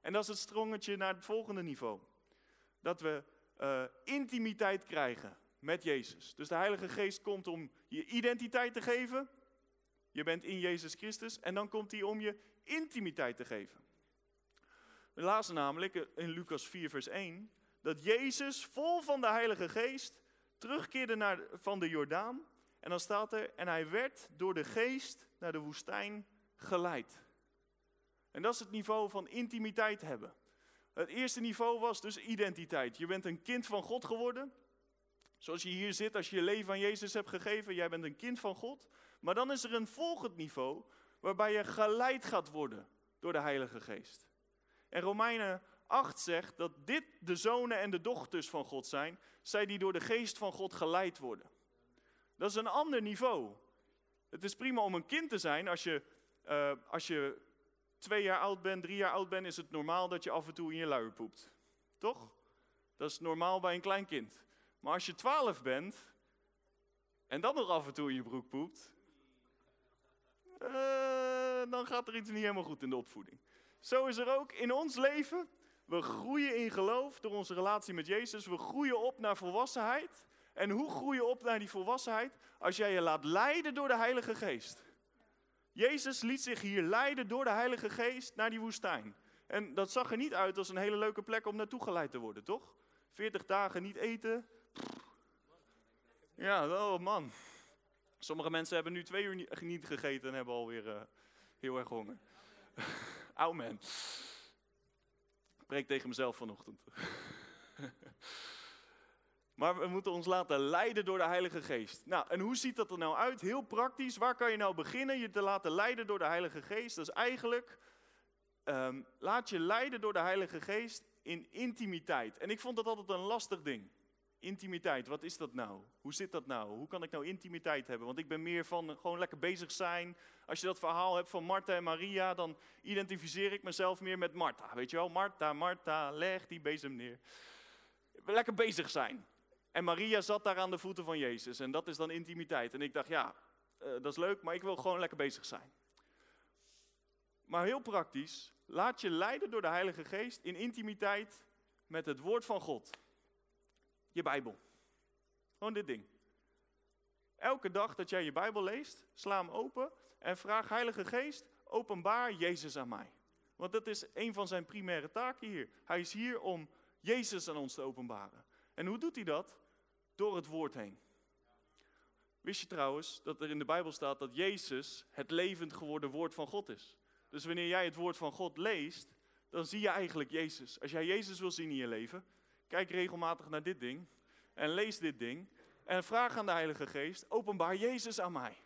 [0.00, 2.00] En dat is het strongetje naar het volgende niveau.
[2.80, 3.24] Dat we
[3.60, 6.34] uh, intimiteit krijgen met Jezus.
[6.34, 9.28] Dus de Heilige Geest komt om je identiteit te geven.
[10.10, 11.40] Je bent in Jezus Christus.
[11.40, 13.84] En dan komt hij om je intimiteit te geven.
[15.14, 17.50] Lazen namelijk in Lucas 4, vers 1
[17.86, 20.20] dat Jezus vol van de Heilige Geest
[20.58, 22.46] terugkeerde naar, van de Jordaan.
[22.80, 27.20] En dan staat er, en hij werd door de Geest naar de woestijn geleid.
[28.30, 30.34] En dat is het niveau van intimiteit hebben.
[30.94, 32.96] Het eerste niveau was dus identiteit.
[32.96, 34.52] Je bent een kind van God geworden.
[35.38, 38.16] Zoals je hier zit, als je je leven aan Jezus hebt gegeven, jij bent een
[38.16, 38.88] kind van God.
[39.20, 40.84] Maar dan is er een volgend niveau
[41.20, 44.26] waarbij je geleid gaat worden door de Heilige Geest.
[44.88, 49.66] En Romeinen 8 zegt dat dit de zonen en de dochters van God zijn, zij
[49.66, 51.50] die door de geest van God geleid worden.
[52.36, 53.54] Dat is een ander niveau.
[54.30, 55.68] Het is prima om een kind te zijn.
[55.68, 56.02] Als je,
[56.48, 57.38] uh, als je
[57.98, 60.54] twee jaar oud bent, drie jaar oud bent, is het normaal dat je af en
[60.54, 61.50] toe in je luier poept.
[61.98, 62.34] Toch?
[62.96, 64.44] Dat is normaal bij een klein kind.
[64.80, 66.14] Maar als je twaalf bent
[67.26, 68.92] en dan nog af en toe in je broek poept,
[70.62, 73.40] uh, dan gaat er iets niet helemaal goed in de opvoeding.
[73.80, 75.48] Zo is er ook in ons leven.
[75.86, 78.46] We groeien in geloof door onze relatie met Jezus.
[78.46, 80.24] We groeien op naar volwassenheid.
[80.52, 82.38] En hoe groei je op naar die volwassenheid?
[82.58, 84.84] Als jij je laat leiden door de Heilige Geest.
[85.72, 89.16] Jezus liet zich hier leiden door de Heilige Geest naar die woestijn.
[89.46, 92.18] En dat zag er niet uit als een hele leuke plek om naartoe geleid te
[92.18, 92.74] worden, toch?
[93.10, 94.48] 40 dagen niet eten.
[96.34, 97.30] Ja, oh man.
[98.18, 101.00] Sommige mensen hebben nu twee uur niet gegeten en hebben alweer uh,
[101.58, 102.18] heel erg honger.
[103.34, 103.72] Amen.
[103.72, 104.35] Ik
[105.66, 106.84] preek tegen mezelf vanochtend.
[109.60, 112.06] maar we moeten ons laten leiden door de Heilige Geest.
[112.06, 113.40] Nou, en hoe ziet dat er nou uit?
[113.40, 114.16] Heel praktisch.
[114.16, 116.96] Waar kan je nou beginnen je te laten leiden door de Heilige Geest?
[116.96, 117.78] Dat is eigenlijk,
[118.64, 122.38] um, laat je leiden door de Heilige Geest in intimiteit.
[122.38, 123.90] En ik vond dat altijd een lastig ding.
[124.38, 125.80] Intimiteit, wat is dat nou?
[126.00, 126.76] Hoe zit dat nou?
[126.76, 128.06] Hoe kan ik nou intimiteit hebben?
[128.06, 130.16] Want ik ben meer van gewoon lekker bezig zijn.
[130.46, 134.32] Als je dat verhaal hebt van Martha en Maria, dan identificeer ik mezelf meer met
[134.32, 134.74] Martha.
[134.74, 137.18] Weet je wel, Martha, Martha, leg die bezem neer.
[138.24, 139.26] Lekker bezig zijn.
[139.70, 141.60] En Maria zat daar aan de voeten van Jezus.
[141.60, 142.74] En dat is dan intimiteit.
[142.74, 143.34] En ik dacht, ja,
[143.78, 145.72] uh, dat is leuk, maar ik wil gewoon lekker bezig zijn.
[147.44, 151.44] Maar heel praktisch, laat je leiden door de Heilige Geest in intimiteit
[151.86, 152.90] met het woord van God
[154.12, 154.58] je Bijbel.
[155.58, 156.06] Gewoon dit ding.
[157.36, 162.32] Elke dag dat jij je Bijbel leest, sla hem open en vraag Heilige Geest, openbaar
[162.32, 163.12] Jezus aan mij.
[163.56, 165.68] Want dat is een van zijn primaire taken hier.
[165.84, 168.44] Hij is hier om Jezus aan ons te openbaren.
[168.74, 169.64] En hoe doet hij dat?
[170.16, 170.98] door het woord heen.
[172.40, 176.34] Wist je trouwens dat er in de Bijbel staat dat Jezus het levend geworden woord
[176.34, 176.96] van God is?
[177.30, 179.14] Dus wanneer jij het woord van God leest,
[179.50, 180.80] dan zie je eigenlijk Jezus.
[180.80, 182.24] Als jij Jezus wil zien in je leven,
[182.66, 184.06] kijk regelmatig naar dit ding
[184.54, 185.48] en lees dit ding
[185.84, 188.56] en vraag aan de Heilige Geest, openbaar Jezus aan mij.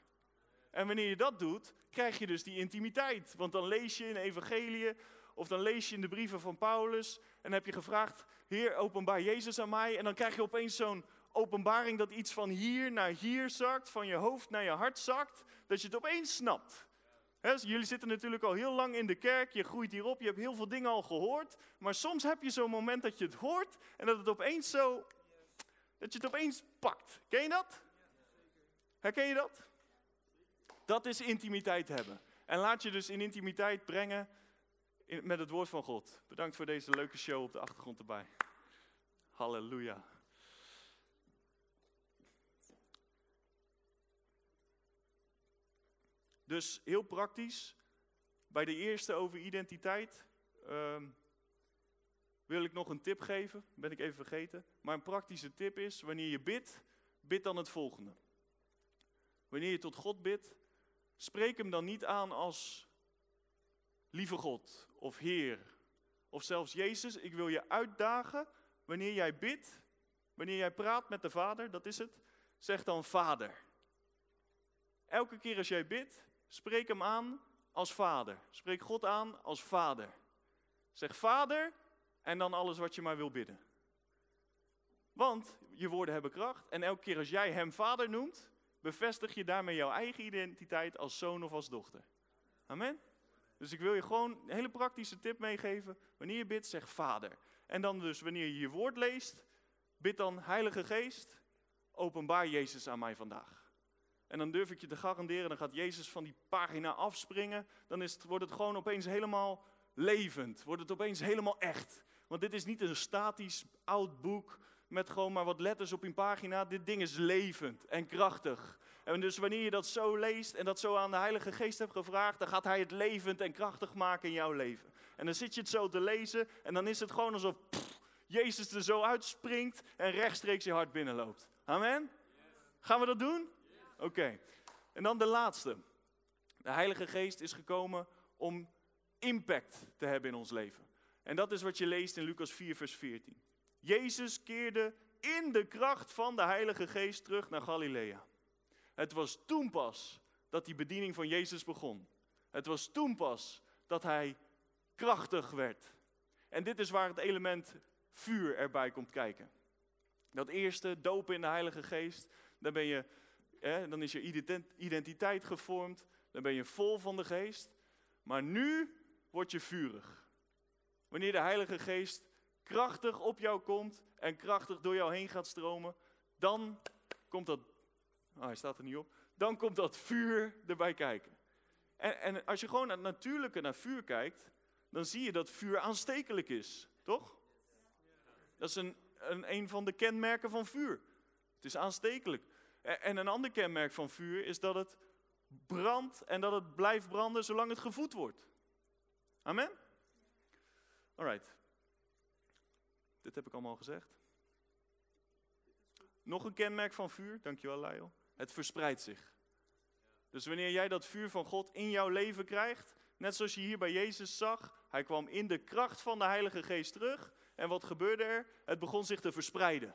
[0.71, 3.35] En wanneer je dat doet, krijg je dus die intimiteit.
[3.37, 4.97] Want dan lees je in evangelie
[5.35, 9.21] of dan lees je in de brieven van Paulus en heb je gevraagd, Heer, openbaar
[9.21, 9.99] Jezus aan mij.
[9.99, 14.07] En dan krijg je opeens zo'n openbaring dat iets van hier naar hier zakt, van
[14.07, 16.87] je hoofd naar je hart zakt, dat je het opeens snapt.
[17.41, 20.55] jullie zitten natuurlijk al heel lang in de kerk, je groeit hierop, je hebt heel
[20.55, 24.07] veel dingen al gehoord, maar soms heb je zo'n moment dat je het hoort en
[24.07, 25.07] dat het opeens zo,
[25.99, 27.21] dat je het opeens pakt.
[27.29, 27.83] Ken je dat?
[28.99, 29.69] Herken je dat?
[30.91, 32.21] Dat is intimiteit hebben.
[32.45, 34.29] En laat je dus in intimiteit brengen
[35.23, 36.23] met het woord van God.
[36.29, 38.27] Bedankt voor deze leuke show op de achtergrond erbij.
[39.31, 40.05] Halleluja.
[46.45, 47.77] Dus heel praktisch,
[48.47, 50.27] bij de eerste over identiteit
[50.67, 51.09] ehm,
[52.47, 54.67] wil ik nog een tip geven, ben ik even vergeten.
[54.81, 56.85] Maar een praktische tip is, wanneer je bidt,
[57.21, 58.17] bid dan het volgende.
[59.49, 60.59] Wanneer je tot God bidt,
[61.23, 62.89] spreek hem dan niet aan als
[64.11, 65.79] lieve God of Heer
[66.29, 67.17] of zelfs Jezus.
[67.17, 68.49] Ik wil je uitdagen,
[68.85, 69.81] wanneer jij bidt,
[70.35, 72.19] wanneer jij praat met de Vader, dat is het,
[72.59, 73.65] zeg dan Vader.
[75.07, 77.41] Elke keer als jij bidt, Spreek hem aan
[77.73, 78.39] als vader.
[78.51, 80.09] Spreek God aan als vader.
[80.93, 81.73] Zeg vader
[82.23, 83.61] en dan alles wat je maar wil bidden.
[85.13, 88.50] Want je woorden hebben kracht en elke keer als jij hem vader noemt,
[88.81, 92.05] bevestig je daarmee jouw eigen identiteit als zoon of als dochter.
[92.67, 93.01] Amen?
[93.57, 95.99] Dus ik wil je gewoon een hele praktische tip meegeven.
[96.17, 97.39] Wanneer je bidt, zeg vader.
[97.67, 99.45] En dan dus wanneer je je woord leest,
[99.97, 101.37] bid dan Heilige Geest,
[101.93, 103.73] openbaar Jezus aan mij vandaag.
[104.27, 107.67] En dan durf ik je te garanderen, dan gaat Jezus van die pagina afspringen.
[107.87, 109.65] Dan is het, wordt het gewoon opeens helemaal
[109.95, 110.63] levend.
[110.63, 112.05] Wordt het opeens helemaal echt.
[112.27, 114.59] Want dit is niet een statisch oud boek
[114.91, 116.65] met gewoon maar wat letters op een pagina.
[116.65, 118.79] Dit ding is levend en krachtig.
[119.05, 121.93] En dus wanneer je dat zo leest en dat zo aan de Heilige Geest hebt
[121.93, 124.93] gevraagd, dan gaat Hij het levend en krachtig maken in jouw leven.
[125.17, 127.57] En dan zit je het zo te lezen en dan is het gewoon alsof
[128.27, 131.49] Jezus er zo uitspringt en rechtstreeks je hart binnenloopt.
[131.65, 132.11] Amen?
[132.81, 133.49] Gaan we dat doen?
[133.99, 134.39] Oké.
[134.93, 135.77] En dan de laatste.
[136.57, 138.71] De Heilige Geest is gekomen om
[139.19, 140.87] impact te hebben in ons leven.
[141.23, 143.43] En dat is wat je leest in Lucas 4, vers 14.
[143.81, 148.27] Jezus keerde in de kracht van de Heilige Geest terug naar Galilea.
[148.95, 152.09] Het was toen pas dat die bediening van Jezus begon.
[152.51, 154.37] Het was toen pas dat hij
[154.95, 155.95] krachtig werd.
[156.49, 157.75] En dit is waar het element
[158.11, 159.51] vuur erbij komt kijken.
[160.31, 163.05] Dat eerste, dopen in de Heilige Geest, daar ben je
[163.61, 167.75] dan is je identiteit gevormd, dan ben je vol van de geest.
[168.23, 168.95] Maar nu
[169.31, 170.29] word je vurig.
[171.09, 172.30] Wanneer de Heilige Geest
[172.71, 175.95] krachtig op jou komt en krachtig door jou heen gaat stromen,
[176.37, 176.81] dan
[177.29, 177.61] komt dat,
[178.37, 181.37] oh, hij staat er niet op, dan komt dat vuur erbij kijken.
[181.97, 184.51] En, en als je gewoon naar het natuurlijke naar vuur kijkt,
[184.89, 187.39] dan zie je dat vuur aanstekelijk is, toch?
[188.57, 191.01] Dat is een, een, een van de kenmerken van vuur.
[191.55, 192.43] Het is aanstekelijk.
[192.83, 194.97] En een ander kenmerk van vuur is dat het
[195.67, 198.49] brandt en dat het blijft branden zolang het gevoed wordt.
[199.43, 199.71] Amen?
[201.15, 201.59] Alright.
[203.23, 204.15] Dit heb ik allemaal gezegd.
[206.23, 208.11] Nog een kenmerk van vuur, dankjewel Lyle.
[208.35, 209.35] Het verspreidt zich.
[210.31, 213.79] Dus wanneer jij dat vuur van God in jouw leven krijgt, net zoals je hier
[213.79, 217.35] bij Jezus zag, hij kwam in de kracht van de Heilige Geest terug.
[217.55, 218.47] En wat gebeurde er?
[218.65, 219.95] Het begon zich te verspreiden.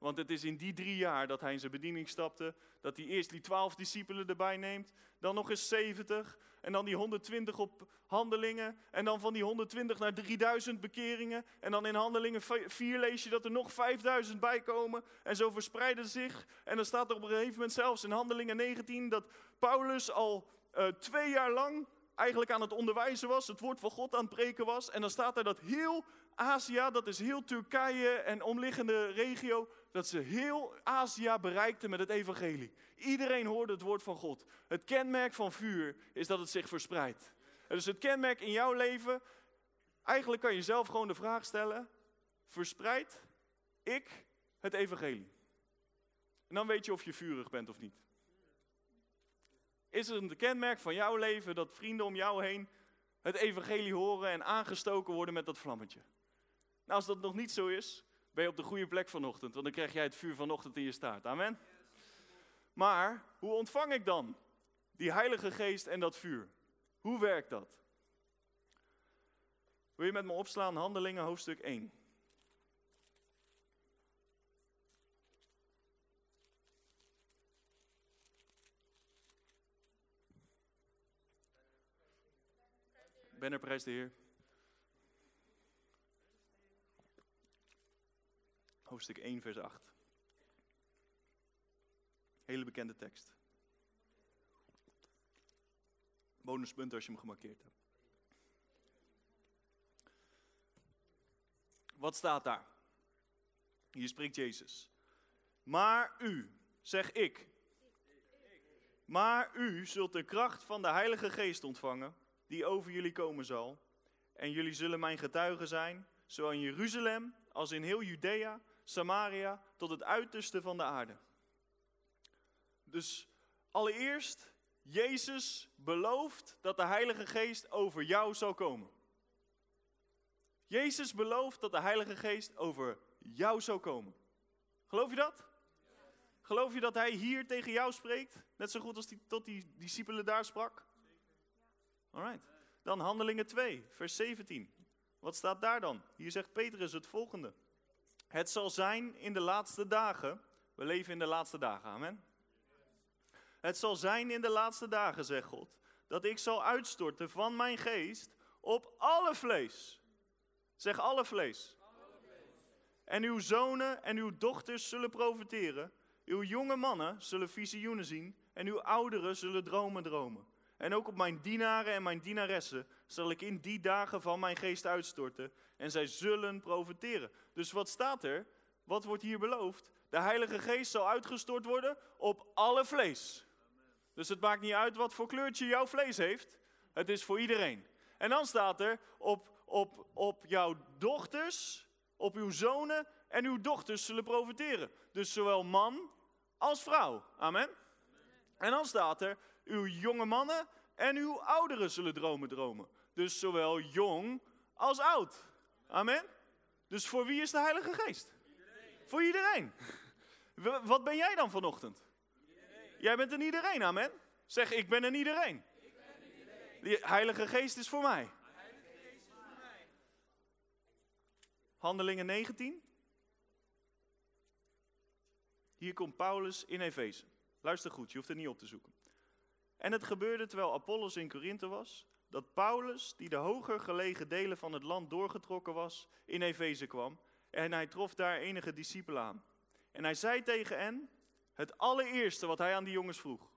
[0.00, 3.06] Want het is in die drie jaar dat hij in zijn bediening stapte, dat hij
[3.06, 7.86] eerst die twaalf discipelen erbij neemt, dan nog eens 70 en dan die 120 op
[8.06, 13.24] handelingen en dan van die 120 naar 3000 bekeringen en dan in handelingen 4 lees
[13.24, 17.16] je dat er nog 5000 bij komen en zo verspreiden zich en dan staat er
[17.16, 19.24] op een gegeven moment zelfs in handelingen 19 dat
[19.58, 24.14] Paulus al uh, twee jaar lang eigenlijk aan het onderwijzen was, het woord van God
[24.14, 26.04] aan het preken was en dan staat er dat heel
[26.40, 32.08] Azië, dat is heel Turkije en omliggende regio, dat ze heel Azië bereikten met het
[32.08, 32.72] evangelie.
[32.96, 34.44] Iedereen hoorde het woord van God.
[34.68, 37.32] Het kenmerk van vuur is dat het zich verspreidt.
[37.68, 39.22] Dus het kenmerk in jouw leven,
[40.04, 41.88] eigenlijk kan je zelf gewoon de vraag stellen,
[42.46, 43.20] verspreid
[43.82, 44.26] ik
[44.60, 45.32] het evangelie?
[46.48, 48.00] En dan weet je of je vurig bent of niet.
[49.88, 52.68] Is het een kenmerk van jouw leven dat vrienden om jou heen
[53.22, 56.00] het evangelie horen en aangestoken worden met dat vlammetje?
[56.90, 59.64] Nou, als dat nog niet zo is, ben je op de goede plek vanochtend, want
[59.64, 61.26] dan krijg jij het vuur vanochtend in je staart.
[61.26, 61.58] Amen.
[62.72, 64.36] Maar hoe ontvang ik dan
[64.92, 66.48] die Heilige Geest en dat vuur?
[67.00, 67.80] Hoe werkt dat?
[69.94, 71.92] Wil je met me opslaan, Handelingen hoofdstuk 1.
[83.30, 84.12] Banner, prijs de Heer.
[88.90, 89.92] Hoofdstuk 1, vers 8.
[92.44, 93.36] Hele bekende tekst.
[96.40, 97.80] Bonuspunt als je hem gemarkeerd hebt.
[101.96, 102.66] Wat staat daar?
[103.90, 104.90] Hier spreekt Jezus.
[105.62, 107.46] Maar u, zeg ik.
[109.04, 113.82] Maar u zult de kracht van de Heilige Geest ontvangen, die over jullie komen zal.
[114.32, 119.90] En jullie zullen mijn getuigen zijn, zowel in Jeruzalem als in heel Judea, Samaria, tot
[119.90, 121.16] het uiterste van de aarde.
[122.84, 123.28] Dus
[123.70, 128.90] allereerst, Jezus belooft dat de Heilige Geest over jou zal komen.
[130.66, 134.14] Jezus belooft dat de Heilige Geest over jou zou komen.
[134.86, 135.44] Geloof je dat?
[136.40, 138.38] Geloof je dat hij hier tegen jou spreekt?
[138.56, 140.86] Net zo goed als hij tot die discipelen daar sprak?
[142.10, 142.48] Alright.
[142.82, 144.74] Dan Handelingen 2, vers 17.
[145.18, 146.02] Wat staat daar dan?
[146.16, 147.54] Hier zegt Petrus het volgende.
[148.30, 150.40] Het zal zijn in de laatste dagen.
[150.74, 152.24] We leven in de laatste dagen, amen.
[153.60, 157.78] Het zal zijn in de laatste dagen, zegt God, dat ik zal uitstorten van mijn
[157.78, 160.00] geest op alle vlees.
[160.76, 161.76] Zeg alle vlees.
[163.04, 165.92] En uw zonen en uw dochters zullen profiteren.
[166.24, 168.36] Uw jonge mannen zullen visioenen zien.
[168.52, 170.46] En uw ouderen zullen dromen dromen.
[170.80, 174.56] En ook op mijn dienaren en mijn dienaressen zal ik in die dagen van mijn
[174.56, 175.52] geest uitstorten.
[175.76, 177.30] En zij zullen profiteren.
[177.52, 178.46] Dus wat staat er?
[178.84, 179.90] Wat wordt hier beloofd?
[180.08, 183.46] De Heilige Geest zal uitgestort worden op alle vlees.
[184.14, 186.58] Dus het maakt niet uit wat voor kleurtje jouw vlees heeft.
[186.92, 187.86] Het is voor iedereen.
[188.18, 194.04] En dan staat er op, op, op jouw dochters, op uw zonen en uw dochters
[194.04, 194.90] zullen profiteren.
[195.12, 196.10] Dus zowel man
[196.58, 197.24] als vrouw.
[197.38, 197.70] Amen.
[198.58, 202.88] En dan staat er, uw jonge mannen en uw ouderen zullen dromen dromen.
[203.14, 204.42] Dus zowel jong
[204.74, 205.44] als oud.
[205.86, 206.24] Amen.
[206.88, 208.34] Dus voor wie is de Heilige Geest?
[209.06, 209.72] Voor iedereen.
[210.84, 212.04] Wat ben jij dan vanochtend?
[212.98, 214.12] Jij bent een iedereen, amen.
[214.46, 215.64] Zeg, ik ben een iedereen.
[216.80, 218.30] De Heilige Geest is voor mij.
[221.78, 222.82] Handelingen 19.
[225.76, 227.24] Hier komt Paulus in Efeze.
[227.60, 228.94] Luister goed, je hoeft het niet op te zoeken.
[229.80, 234.58] En het gebeurde terwijl Apollos in Korinthe was, dat Paulus, die de hoger gelegen delen
[234.58, 237.20] van het land doorgetrokken was, in Efeze kwam.
[237.50, 239.44] En hij trof daar enige discipelen aan.
[239.90, 241.10] En hij zei tegen hen,
[241.52, 243.50] het allereerste wat hij aan die jongens vroeg,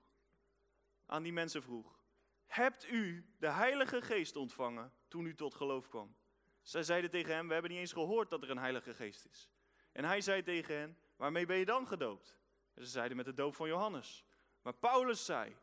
[1.06, 2.00] aan die mensen vroeg.
[2.46, 6.16] Hebt u de Heilige Geest ontvangen toen u tot geloof kwam?
[6.62, 9.50] Zij zeiden tegen hem, we hebben niet eens gehoord dat er een Heilige Geest is.
[9.92, 12.38] En hij zei tegen hen, waarmee ben je dan gedoopt?
[12.74, 14.24] En ze zeiden met de doop van Johannes.
[14.62, 15.56] Maar Paulus zei,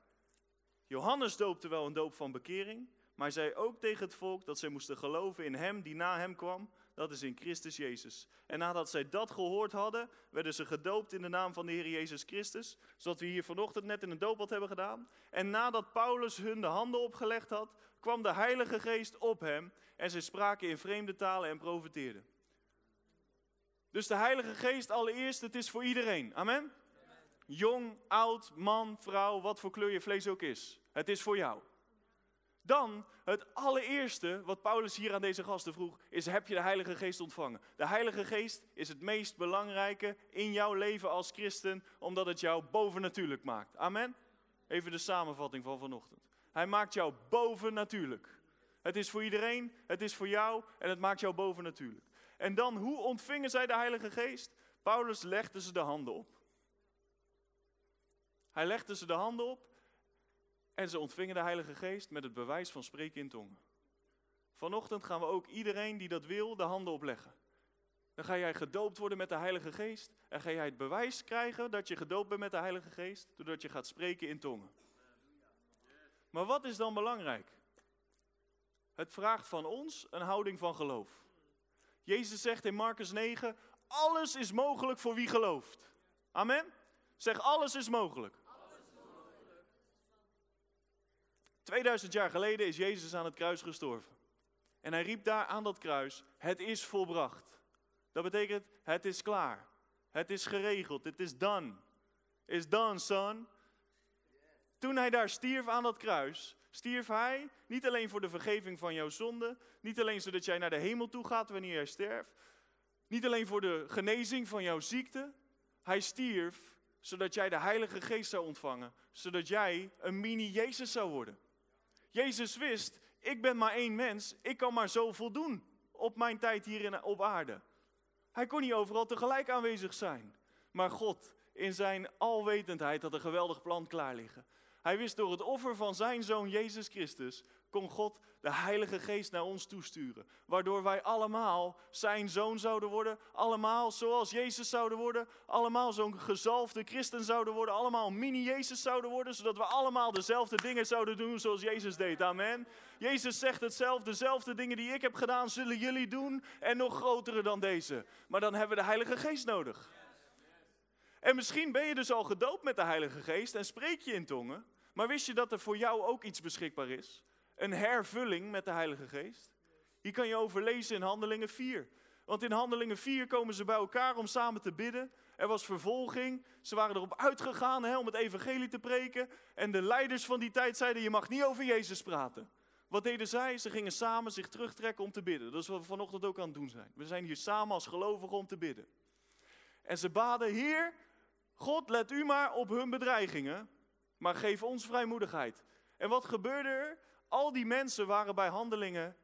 [0.91, 4.69] Johannes doopte wel een doop van bekering, maar zei ook tegen het volk dat zij
[4.69, 8.27] moesten geloven in hem die na hem kwam, dat is in Christus Jezus.
[8.45, 11.88] En nadat zij dat gehoord hadden, werden ze gedoopt in de naam van de Heer
[11.88, 15.10] Jezus Christus, zoals we hier vanochtend net in een doopbad hebben gedaan.
[15.30, 20.10] En nadat Paulus hun de handen opgelegd had, kwam de Heilige Geest op hem en
[20.10, 22.25] ze spraken in vreemde talen en profeteerden.
[23.91, 26.36] Dus de Heilige Geest allereerst, het is voor iedereen.
[26.36, 26.73] Amen?
[27.45, 30.81] Jong, oud, man, vrouw, wat voor kleur je vlees ook is.
[30.91, 31.62] Het is voor jou.
[32.62, 36.95] Dan het allereerste wat Paulus hier aan deze gasten vroeg, is heb je de Heilige
[36.95, 37.62] Geest ontvangen?
[37.75, 42.63] De Heilige Geest is het meest belangrijke in jouw leven als christen, omdat het jou
[42.63, 43.77] bovennatuurlijk maakt.
[43.77, 44.15] Amen?
[44.67, 46.19] Even de samenvatting van vanochtend.
[46.51, 48.39] Hij maakt jou bovennatuurlijk.
[48.82, 52.06] Het is voor iedereen, het is voor jou en het maakt jou bovennatuurlijk.
[52.38, 54.56] En dan, hoe ontvingen zij de Heilige Geest?
[54.81, 56.39] Paulus legde ze de handen op.
[58.52, 59.71] Hij legde ze de handen op
[60.82, 63.60] en ze ontvingen de Heilige Geest met het bewijs van spreken in tongen.
[64.54, 67.36] Vanochtend gaan we ook iedereen die dat wil de handen opleggen.
[68.13, 71.71] Dan ga jij gedoopt worden met de Heilige Geest en ga jij het bewijs krijgen
[71.71, 74.71] dat je gedoopt bent met de Heilige Geest, doordat je gaat spreken in tongen.
[76.29, 77.52] Maar wat is dan belangrijk?
[78.94, 81.23] Het vraagt van ons een houding van geloof.
[82.04, 83.58] Jezus zegt in Marcus 9,
[83.88, 85.77] alles is mogelijk voor wie gelooft.
[86.32, 86.73] Amen?
[87.17, 88.40] Zeg, alles is mogelijk.
[91.63, 94.15] 2000 jaar geleden is Jezus aan het kruis gestorven.
[94.79, 97.59] En hij riep daar aan dat kruis, het is volbracht.
[98.12, 99.67] Dat betekent, het is klaar.
[100.12, 101.03] Het is geregeld.
[101.03, 101.73] Het is done.
[102.45, 103.47] Is done, son.
[104.77, 108.93] Toen hij daar stierf aan dat kruis, stierf hij niet alleen voor de vergeving van
[108.93, 112.33] jouw zonde, niet alleen zodat jij naar de hemel toe gaat wanneer jij sterft,
[113.07, 115.33] niet alleen voor de genezing van jouw ziekte,
[115.81, 121.39] hij stierf zodat jij de Heilige Geest zou ontvangen, zodat jij een mini-Jezus zou worden.
[122.12, 126.65] Jezus wist, ik ben maar één mens, ik kan maar zoveel doen op mijn tijd
[126.65, 127.62] hier op aarde.
[128.31, 130.35] Hij kon niet overal tegelijk aanwezig zijn.
[130.71, 134.45] Maar God, in zijn alwetendheid, had een geweldig plan klaar liggen.
[134.81, 139.32] Hij wist door het offer van zijn zoon Jezus Christus, kon God de Heilige Geest
[139.32, 140.28] naar ons toesturen.
[140.46, 146.84] Waardoor wij allemaal zijn zoon zouden worden, allemaal zoals Jezus zouden worden, allemaal zo'n gezalfde
[146.84, 151.62] christen zouden worden, allemaal mini-Jezus zouden worden, zodat we allemaal dezelfde dingen zouden doen zoals
[151.62, 152.22] Jezus deed.
[152.22, 152.67] Amen.
[153.00, 157.44] Jezus zegt hetzelfde, dezelfde dingen die ik heb gedaan, zullen jullie doen en nog grotere
[157.44, 158.06] dan deze.
[158.28, 159.90] Maar dan hebben we de Heilige Geest nodig.
[161.19, 164.26] En misschien ben je dus al gedoopt met de Heilige Geest en spreek je in
[164.26, 164.65] tongen.
[164.94, 167.24] Maar wist je dat er voor jou ook iets beschikbaar is?
[167.62, 169.51] Een hervulling met de Heilige Geest?
[169.99, 171.87] Hier kan je over lezen in Handelingen 4.
[172.25, 175.12] Want in Handelingen 4 komen ze bij elkaar om samen te bidden.
[175.35, 176.45] Er was vervolging.
[176.62, 179.29] Ze waren erop uitgegaan om het evangelie te preken.
[179.55, 182.51] En de leiders van die tijd zeiden, je mag niet over Jezus praten.
[182.87, 183.57] Wat deden zij?
[183.57, 185.51] Ze gingen samen zich terugtrekken om te bidden.
[185.51, 186.91] Dat is wat we vanochtend ook aan het doen zijn.
[186.95, 188.87] We zijn hier samen als gelovigen om te bidden.
[189.81, 190.93] En ze baden, Heer,
[191.53, 193.69] God, let u maar op hun bedreigingen,
[194.17, 195.63] maar geef ons vrijmoedigheid.
[195.97, 197.09] En wat gebeurde er?
[197.32, 199.15] Al die mensen waren bij handelingen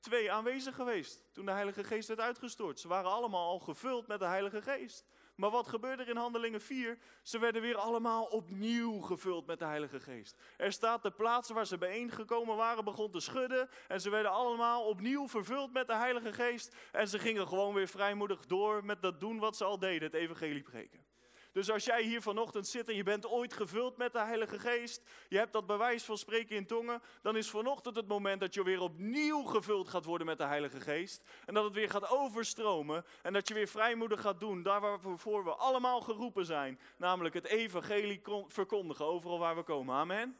[0.00, 2.80] twee aanwezig geweest toen de Heilige Geest werd uitgestort.
[2.80, 5.04] Ze waren allemaal al gevuld met de Heilige Geest.
[5.34, 6.98] Maar wat gebeurde er in Handelingen 4?
[7.22, 10.36] Ze werden weer allemaal opnieuw gevuld met de Heilige Geest.
[10.56, 13.68] Er staat de plaatsen waar ze bijeengekomen waren begon te schudden.
[13.88, 16.76] En ze werden allemaal opnieuw vervuld met de Heilige Geest.
[16.92, 20.14] En ze gingen gewoon weer vrijmoedig door met dat doen wat ze al deden, het
[20.14, 21.13] evangelie preken.
[21.54, 25.02] Dus als jij hier vanochtend zit en je bent ooit gevuld met de Heilige Geest,
[25.28, 28.64] je hebt dat bewijs van spreken in tongen, dan is vanochtend het moment dat je
[28.64, 31.24] weer opnieuw gevuld gaat worden met de Heilige Geest.
[31.46, 35.44] En dat het weer gaat overstromen en dat je weer vrijmoedig gaat doen, daar waarvoor
[35.44, 39.94] we allemaal geroepen zijn, namelijk het evangelie verkondigen overal waar we komen.
[39.94, 40.38] Amen.